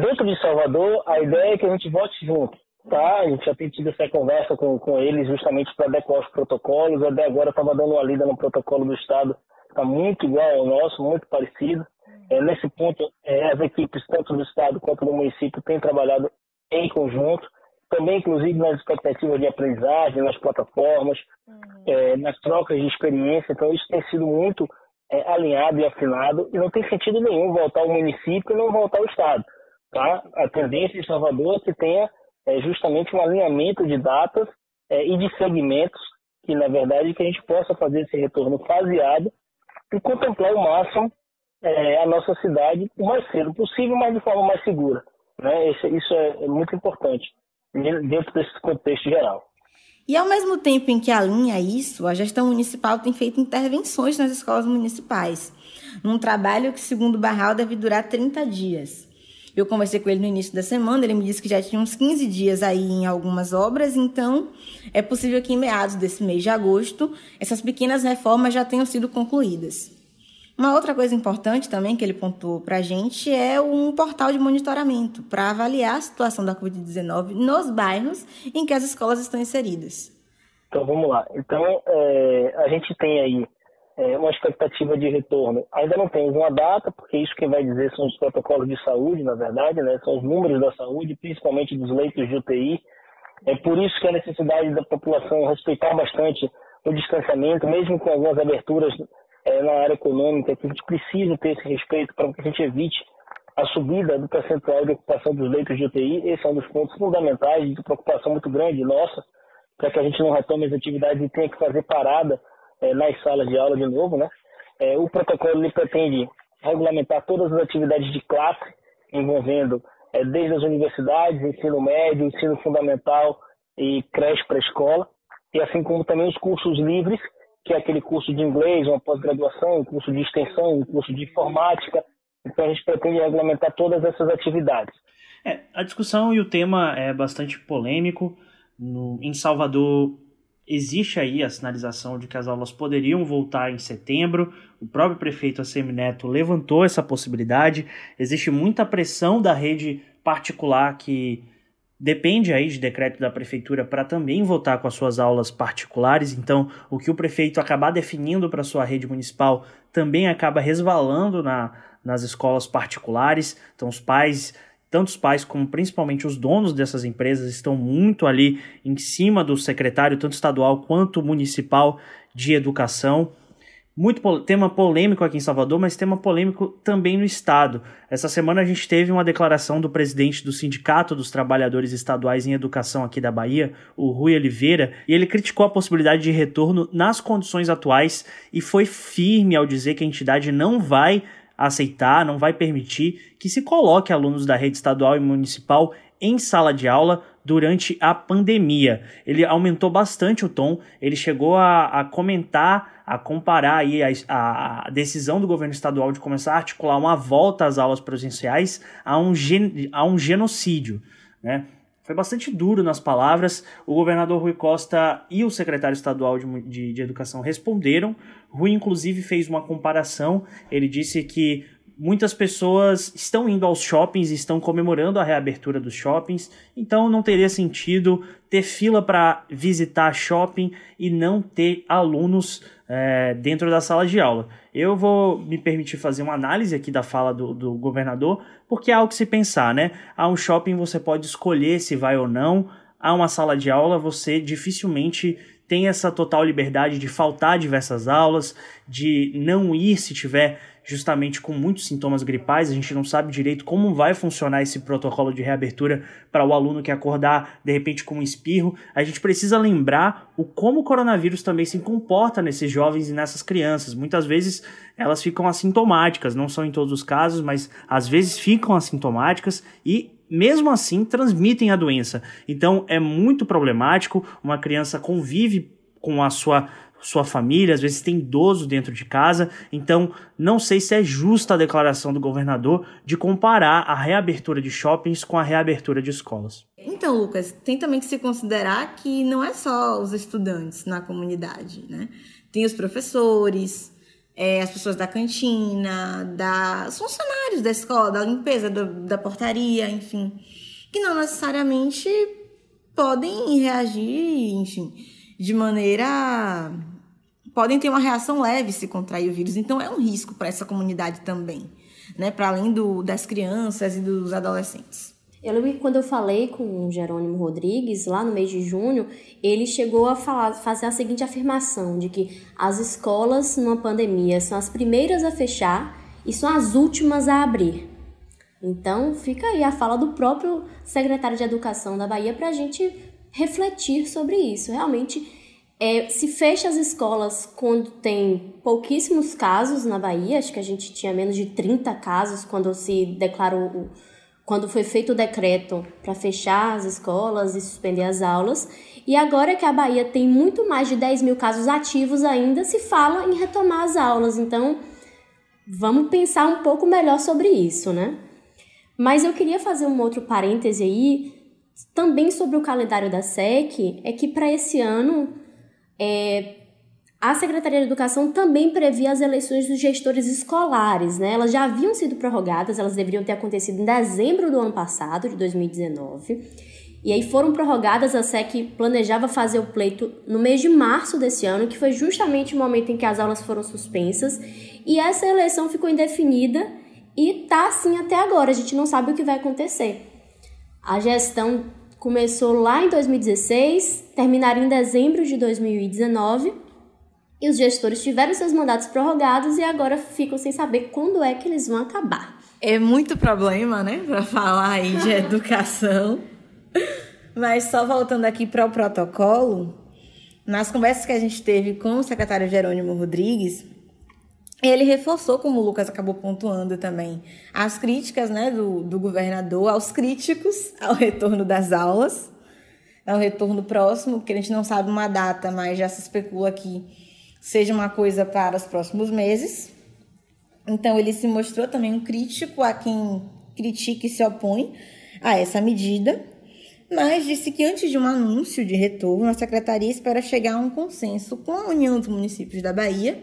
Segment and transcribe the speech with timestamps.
[0.00, 2.56] Dentro de Salvador, a ideia é que a gente vote junto.
[2.88, 6.28] Tá, a gente já tem tido essa conversa com, com eles justamente para adequar os
[6.28, 7.02] protocolos.
[7.02, 9.36] Até agora estava dando uma lida no protocolo do Estado,
[9.68, 11.86] está muito igual ao nosso, muito parecido.
[12.30, 16.30] É, nesse ponto, é, as equipes, tanto do Estado quanto do município, têm trabalhado
[16.72, 17.46] em conjunto
[17.92, 21.84] também inclusive nas expectativas de aprendizagem, nas plataformas, uhum.
[21.86, 23.52] é, nas trocas de experiência.
[23.52, 24.66] Então isso tem sido muito
[25.10, 28.98] é, alinhado e afinado e não tem sentido nenhum voltar ao município e não voltar
[28.98, 29.44] ao estado.
[29.90, 30.22] Tá?
[30.36, 32.08] A tendência em Salvador é que tenha
[32.46, 34.48] é, justamente um alinhamento de datas
[34.90, 36.00] é, e de segmentos
[36.44, 39.30] que na verdade que a gente possa fazer esse retorno faseado
[39.92, 41.12] e contemplar o máximo
[41.62, 45.04] é, a nossa cidade o mais cedo possível, mas de forma mais segura.
[45.40, 45.70] Né?
[45.70, 47.28] Isso, isso é muito importante
[47.74, 49.52] dentro desse contexto geral.
[50.06, 54.32] E ao mesmo tempo em que alinha isso, a gestão municipal tem feito intervenções nas
[54.32, 55.52] escolas municipais,
[56.02, 59.08] num trabalho que, segundo Barral, deve durar 30 dias.
[59.54, 61.94] Eu conversei com ele no início da semana, ele me disse que já tinha uns
[61.94, 64.48] 15 dias aí em algumas obras, então
[64.92, 69.08] é possível que em meados desse mês de agosto essas pequenas reformas já tenham sido
[69.08, 70.01] concluídas.
[70.62, 74.38] Uma outra coisa importante também que ele pontuou para a gente é um portal de
[74.38, 80.16] monitoramento para avaliar a situação da Covid-19 nos bairros em que as escolas estão inseridas.
[80.68, 81.26] Então vamos lá.
[81.34, 83.46] Então é, a gente tem aí
[83.96, 85.66] é, uma expectativa de retorno.
[85.72, 89.24] Ainda não temos uma data, porque isso quem vai dizer são os protocolos de saúde,
[89.24, 89.98] na verdade, né?
[90.04, 92.80] são os números da saúde, principalmente dos leitos de UTI.
[93.46, 96.48] É por isso que a necessidade da população respeitar bastante
[96.84, 98.94] o distanciamento, mesmo com algumas aberturas
[99.44, 102.62] é, na área econômica, que a gente precisa ter esse respeito para que a gente
[102.62, 103.04] evite
[103.56, 106.30] a subida do percentual de ocupação dos leitos de UTI.
[106.30, 109.22] Esse é um dos pontos fundamentais de preocupação muito grande nossa,
[109.76, 112.40] para que a gente não retome as atividades e tenha que fazer parada
[112.80, 114.28] é, nas salas de aula de novo, né?
[114.80, 116.28] É, o protocolo ele pretende
[116.62, 118.74] regulamentar todas as atividades de classe
[119.12, 119.82] envolvendo
[120.12, 123.38] é, desde as universidades, ensino médio, ensino fundamental
[123.76, 125.08] e creche para escola,
[125.52, 127.20] e assim como também os cursos livres,
[127.64, 131.24] que é aquele curso de inglês, uma pós-graduação, um curso de extensão, um curso de
[131.24, 132.04] informática.
[132.44, 134.94] Então a gente pretende regulamentar todas essas atividades.
[135.44, 138.36] É, a discussão e o tema é bastante polêmico.
[138.78, 140.18] No, em Salvador,
[140.66, 144.52] existe aí a sinalização de que as aulas poderiam voltar em setembro.
[144.80, 147.86] O próprio prefeito Assemineto levantou essa possibilidade.
[148.18, 151.44] Existe muita pressão da rede particular que
[152.02, 156.32] depende aí de decreto da prefeitura para também voltar com as suas aulas particulares.
[156.36, 161.70] Então, o que o prefeito acabar definindo para sua rede municipal também acaba resvalando na,
[162.04, 163.56] nas escolas particulares.
[163.76, 164.52] Então, os pais
[164.90, 169.56] tanto os pais como principalmente os donos dessas empresas estão muito ali em cima do
[169.56, 171.98] secretário, tanto estadual quanto municipal
[172.34, 173.32] de educação.
[173.94, 177.82] Muito tema polêmico aqui em Salvador, mas tema polêmico também no estado.
[178.10, 182.54] Essa semana a gente teve uma declaração do presidente do Sindicato dos Trabalhadores Estaduais em
[182.54, 187.20] Educação aqui da Bahia, o Rui Oliveira, e ele criticou a possibilidade de retorno nas
[187.20, 191.22] condições atuais e foi firme ao dizer que a entidade não vai
[191.56, 196.72] aceitar, não vai permitir que se coloque alunos da rede estadual e municipal em sala
[196.72, 199.02] de aula durante a pandemia.
[199.26, 204.90] Ele aumentou bastante o tom, ele chegou a, a comentar, a comparar aí a, a,
[204.90, 209.34] decisão do governo estadual de começar a articular uma volta às aulas presenciais a um,
[209.34, 211.02] gen, a um genocídio.
[211.42, 211.66] Né?
[212.04, 213.64] Foi bastante duro nas palavras.
[213.86, 218.14] O governador Rui Costa e o secretário estadual de, de, de Educação responderam.
[218.48, 220.44] Rui, inclusive, fez uma comparação.
[220.70, 221.64] Ele disse que
[221.98, 227.48] muitas pessoas estão indo aos shoppings estão comemorando a reabertura dos shoppings, então não teria
[227.48, 234.20] sentido ter fila para visitar shopping e não ter alunos é, dentro da sala de
[234.20, 234.48] aula.
[234.74, 238.94] Eu vou me permitir fazer uma análise aqui da fala do, do governador, porque é
[238.94, 239.92] algo que se pensar, né?
[240.16, 242.68] A um shopping você pode escolher se vai ou não,
[243.00, 248.54] a uma sala de aula você dificilmente tem essa total liberdade de faltar diversas aulas,
[248.86, 253.64] de não ir se tiver justamente com muitos sintomas gripais, a gente não sabe direito
[253.64, 258.16] como vai funcionar esse protocolo de reabertura para o aluno que acordar de repente com
[258.16, 258.74] um espirro.
[258.94, 263.42] A gente precisa lembrar o como o coronavírus também se comporta nesses jovens e nessas
[263.42, 263.94] crianças.
[263.94, 264.62] Muitas vezes
[264.96, 270.10] elas ficam assintomáticas, não são em todos os casos, mas às vezes ficam assintomáticas e
[270.28, 272.22] mesmo assim transmitem a doença.
[272.48, 276.68] Então é muito problemático, uma criança convive com a sua
[277.02, 281.54] sua família, às vezes tem idoso dentro de casa, então não sei se é justa
[281.54, 286.64] a declaração do governador de comparar a reabertura de shoppings com a reabertura de escolas.
[286.78, 291.84] Então, Lucas, tem também que se considerar que não é só os estudantes na comunidade,
[291.88, 292.08] né?
[292.50, 293.92] Tem os professores,
[294.36, 299.88] é, as pessoas da cantina, da, os funcionários da escola, da limpeza, do, da portaria,
[299.90, 300.32] enfim,
[300.92, 302.08] que não necessariamente
[302.94, 304.92] podem reagir, enfim,
[305.38, 306.72] de maneira.
[307.54, 309.56] Podem ter uma reação leve se contrair o vírus.
[309.56, 311.70] Então é um risco para essa comunidade também,
[312.16, 312.30] né?
[312.30, 315.12] Para além do, das crianças e dos adolescentes.
[315.42, 319.08] Eu lembro que quando eu falei com o Jerônimo Rodrigues, lá no mês de junho,
[319.42, 324.56] ele chegou a falar, fazer a seguinte afirmação, de que as escolas numa pandemia são
[324.56, 327.90] as primeiras a fechar e são as últimas a abrir.
[328.62, 332.94] Então, fica aí a fala do próprio secretário de Educação da Bahia para a gente
[333.32, 334.70] refletir sobre isso.
[334.70, 335.41] Realmente,
[335.82, 340.94] é, se fecha as escolas quando tem pouquíssimos casos na Bahia, acho que a gente
[340.94, 343.90] tinha menos de 30 casos quando se declarou
[344.44, 348.68] quando foi feito o decreto para fechar as escolas e suspender as aulas.
[349.04, 352.78] E agora que a Bahia tem muito mais de 10 mil casos ativos ainda, se
[352.78, 354.38] fala em retomar as aulas.
[354.38, 354.78] Então,
[355.66, 358.18] vamos pensar um pouco melhor sobre isso, né?
[358.96, 361.34] Mas eu queria fazer um outro parêntese aí,
[361.92, 365.41] também sobre o calendário da SEC, é que para esse ano
[365.98, 366.56] é,
[367.20, 371.34] a Secretaria de Educação também previa as eleições dos gestores escolares, né?
[371.34, 375.36] Elas já haviam sido prorrogadas, elas deveriam ter acontecido em dezembro do ano passado, de
[375.36, 376.42] 2019.
[377.04, 381.46] E aí foram prorrogadas, a SEC planejava fazer o pleito no mês de março desse
[381.46, 384.40] ano, que foi justamente o momento em que as aulas foram suspensas,
[384.84, 386.70] e essa eleição ficou indefinida
[387.16, 390.08] e tá assim até agora, a gente não sabe o que vai acontecer.
[390.82, 391.64] A gestão
[392.02, 396.52] começou lá em 2016, terminaria em dezembro de 2019
[397.40, 401.46] e os gestores tiveram seus mandatos prorrogados e agora ficam sem saber quando é que
[401.46, 402.40] eles vão acabar.
[402.60, 406.18] É muito problema, né, para falar aí de educação.
[407.36, 409.72] Mas só voltando aqui para o protocolo,
[410.44, 413.64] nas conversas que a gente teve com o secretário Jerônimo Rodrigues,
[414.62, 417.20] ele reforçou, como o Lucas acabou pontuando também,
[417.52, 422.30] as críticas né, do, do governador aos críticos ao retorno das aulas,
[423.04, 426.84] ao retorno próximo, porque a gente não sabe uma data, mas já se especula que
[427.40, 429.72] seja uma coisa para os próximos meses.
[430.64, 434.74] Então, ele se mostrou também um crítico a quem critica e se opõe
[435.20, 436.24] a essa medida,
[436.88, 440.70] mas disse que antes de um anúncio de retorno, a secretaria espera chegar a um
[440.70, 443.20] consenso com a União dos Municípios da Bahia,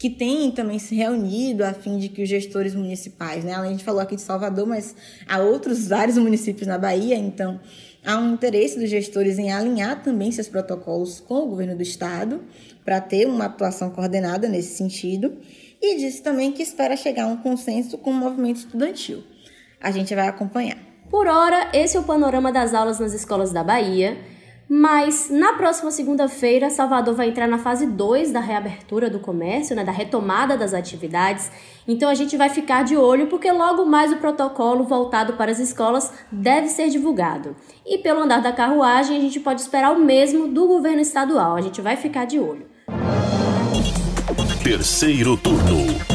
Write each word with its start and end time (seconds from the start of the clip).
que 0.00 0.08
tem 0.08 0.50
também 0.50 0.78
se 0.78 0.94
reunido 0.94 1.62
a 1.62 1.74
fim 1.74 1.98
de 1.98 2.08
que 2.08 2.22
os 2.22 2.28
gestores 2.28 2.74
municipais, 2.74 3.44
né? 3.44 3.54
A 3.54 3.66
gente 3.66 3.84
falou 3.84 4.00
aqui 4.00 4.16
de 4.16 4.22
Salvador, 4.22 4.66
mas 4.66 4.96
há 5.28 5.40
outros 5.40 5.86
vários 5.92 6.16
municípios 6.16 6.66
na 6.66 6.78
Bahia, 6.78 7.16
então 7.16 7.60
há 8.02 8.16
um 8.16 8.32
interesse 8.32 8.78
dos 8.78 8.88
gestores 8.88 9.38
em 9.38 9.52
alinhar 9.52 10.02
também 10.02 10.32
seus 10.32 10.48
protocolos 10.48 11.20
com 11.20 11.42
o 11.42 11.46
governo 11.48 11.76
do 11.76 11.82
estado 11.82 12.40
para 12.82 12.98
ter 12.98 13.26
uma 13.26 13.44
atuação 13.44 13.90
coordenada 13.90 14.48
nesse 14.48 14.74
sentido, 14.74 15.36
e 15.82 15.98
disse 15.98 16.22
também 16.22 16.50
que 16.50 16.62
espera 16.62 16.96
chegar 16.96 17.24
a 17.24 17.26
um 17.26 17.36
consenso 17.36 17.98
com 17.98 18.10
o 18.10 18.14
movimento 18.14 18.56
estudantil. 18.56 19.22
A 19.78 19.90
gente 19.90 20.14
vai 20.14 20.28
acompanhar. 20.28 20.78
Por 21.10 21.26
hora, 21.26 21.68
esse 21.74 21.98
é 21.98 22.00
o 22.00 22.04
panorama 22.04 22.50
das 22.50 22.72
aulas 22.72 22.98
nas 22.98 23.12
escolas 23.12 23.52
da 23.52 23.62
Bahia. 23.62 24.16
Mas 24.72 25.28
na 25.28 25.54
próxima 25.54 25.90
segunda-feira, 25.90 26.70
Salvador 26.70 27.16
vai 27.16 27.28
entrar 27.28 27.48
na 27.48 27.58
fase 27.58 27.88
2 27.88 28.30
da 28.30 28.38
reabertura 28.38 29.10
do 29.10 29.18
comércio, 29.18 29.74
né, 29.74 29.82
da 29.82 29.90
retomada 29.90 30.56
das 30.56 30.72
atividades. 30.72 31.50
Então 31.88 32.08
a 32.08 32.14
gente 32.14 32.36
vai 32.36 32.48
ficar 32.48 32.84
de 32.84 32.96
olho 32.96 33.26
porque 33.26 33.50
logo 33.50 33.84
mais 33.84 34.12
o 34.12 34.18
protocolo 34.18 34.84
voltado 34.84 35.32
para 35.32 35.50
as 35.50 35.58
escolas 35.58 36.12
deve 36.30 36.68
ser 36.68 36.88
divulgado. 36.88 37.56
E 37.84 37.98
pelo 37.98 38.20
andar 38.20 38.40
da 38.40 38.52
carruagem, 38.52 39.16
a 39.16 39.20
gente 39.20 39.40
pode 39.40 39.60
esperar 39.60 39.90
o 39.90 39.98
mesmo 39.98 40.46
do 40.46 40.68
governo 40.68 41.00
estadual. 41.00 41.56
A 41.56 41.60
gente 41.60 41.80
vai 41.80 41.96
ficar 41.96 42.24
de 42.24 42.38
olho. 42.38 42.64
Terceiro 44.62 45.36
turno. 45.36 46.09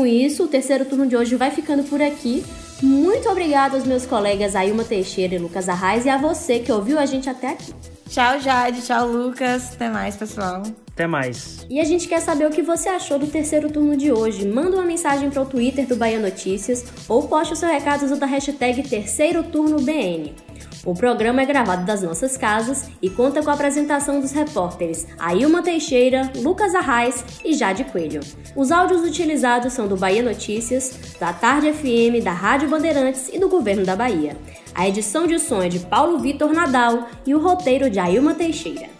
Com 0.00 0.06
isso, 0.06 0.44
o 0.44 0.48
terceiro 0.48 0.86
turno 0.86 1.06
de 1.06 1.14
hoje 1.14 1.36
vai 1.36 1.50
ficando 1.50 1.82
por 1.84 2.00
aqui. 2.00 2.42
Muito 2.82 3.28
obrigada 3.28 3.76
aos 3.76 3.84
meus 3.84 4.06
colegas 4.06 4.56
Ailma 4.56 4.82
Teixeira 4.82 5.34
e 5.34 5.38
Lucas 5.38 5.68
Arraes 5.68 6.06
e 6.06 6.08
a 6.08 6.16
você 6.16 6.58
que 6.58 6.72
ouviu 6.72 6.98
a 6.98 7.04
gente 7.04 7.28
até 7.28 7.48
aqui. 7.50 7.74
Tchau, 8.08 8.40
Jade. 8.40 8.80
Tchau, 8.80 9.06
Lucas. 9.06 9.74
Até 9.74 9.90
mais, 9.90 10.16
pessoal. 10.16 10.62
Até 11.00 11.06
mais. 11.06 11.66
E 11.70 11.80
a 11.80 11.84
gente 11.84 12.06
quer 12.06 12.20
saber 12.20 12.46
o 12.46 12.50
que 12.50 12.60
você 12.60 12.90
achou 12.90 13.18
do 13.18 13.26
terceiro 13.26 13.70
turno 13.70 13.96
de 13.96 14.12
hoje. 14.12 14.46
Manda 14.46 14.76
uma 14.76 14.84
mensagem 14.84 15.30
para 15.30 15.40
o 15.40 15.46
Twitter 15.46 15.86
do 15.86 15.96
Bahia 15.96 16.18
Notícias 16.18 16.84
ou 17.08 17.26
poste 17.26 17.54
o 17.54 17.56
seu 17.56 17.70
recado 17.70 18.04
usando 18.04 18.22
a 18.22 18.26
hashtag 18.26 18.86
Terceiro 18.86 19.42
Turno 19.42 19.80
BN. 19.80 20.34
O 20.84 20.92
programa 20.92 21.40
é 21.40 21.46
gravado 21.46 21.86
das 21.86 22.02
nossas 22.02 22.36
casas 22.36 22.90
e 23.00 23.08
conta 23.08 23.42
com 23.42 23.48
a 23.48 23.54
apresentação 23.54 24.20
dos 24.20 24.32
repórteres 24.32 25.06
Ailma 25.18 25.62
Teixeira, 25.62 26.30
Lucas 26.36 26.74
Arraes 26.74 27.24
e 27.42 27.54
Jade 27.54 27.84
Coelho. 27.84 28.20
Os 28.54 28.70
áudios 28.70 29.00
utilizados 29.00 29.72
são 29.72 29.88
do 29.88 29.96
Bahia 29.96 30.22
Notícias, 30.22 31.16
da 31.18 31.32
Tarde 31.32 31.72
FM, 31.72 32.22
da 32.22 32.32
Rádio 32.32 32.68
Bandeirantes 32.68 33.30
e 33.32 33.38
do 33.38 33.48
Governo 33.48 33.86
da 33.86 33.96
Bahia. 33.96 34.36
A 34.74 34.86
edição 34.86 35.26
de 35.26 35.38
som 35.38 35.62
é 35.62 35.68
de 35.70 35.78
Paulo 35.78 36.18
Vitor 36.18 36.52
Nadal 36.52 37.08
e 37.26 37.34
o 37.34 37.40
roteiro 37.40 37.88
de 37.88 37.98
Ailma 37.98 38.34
Teixeira. 38.34 38.99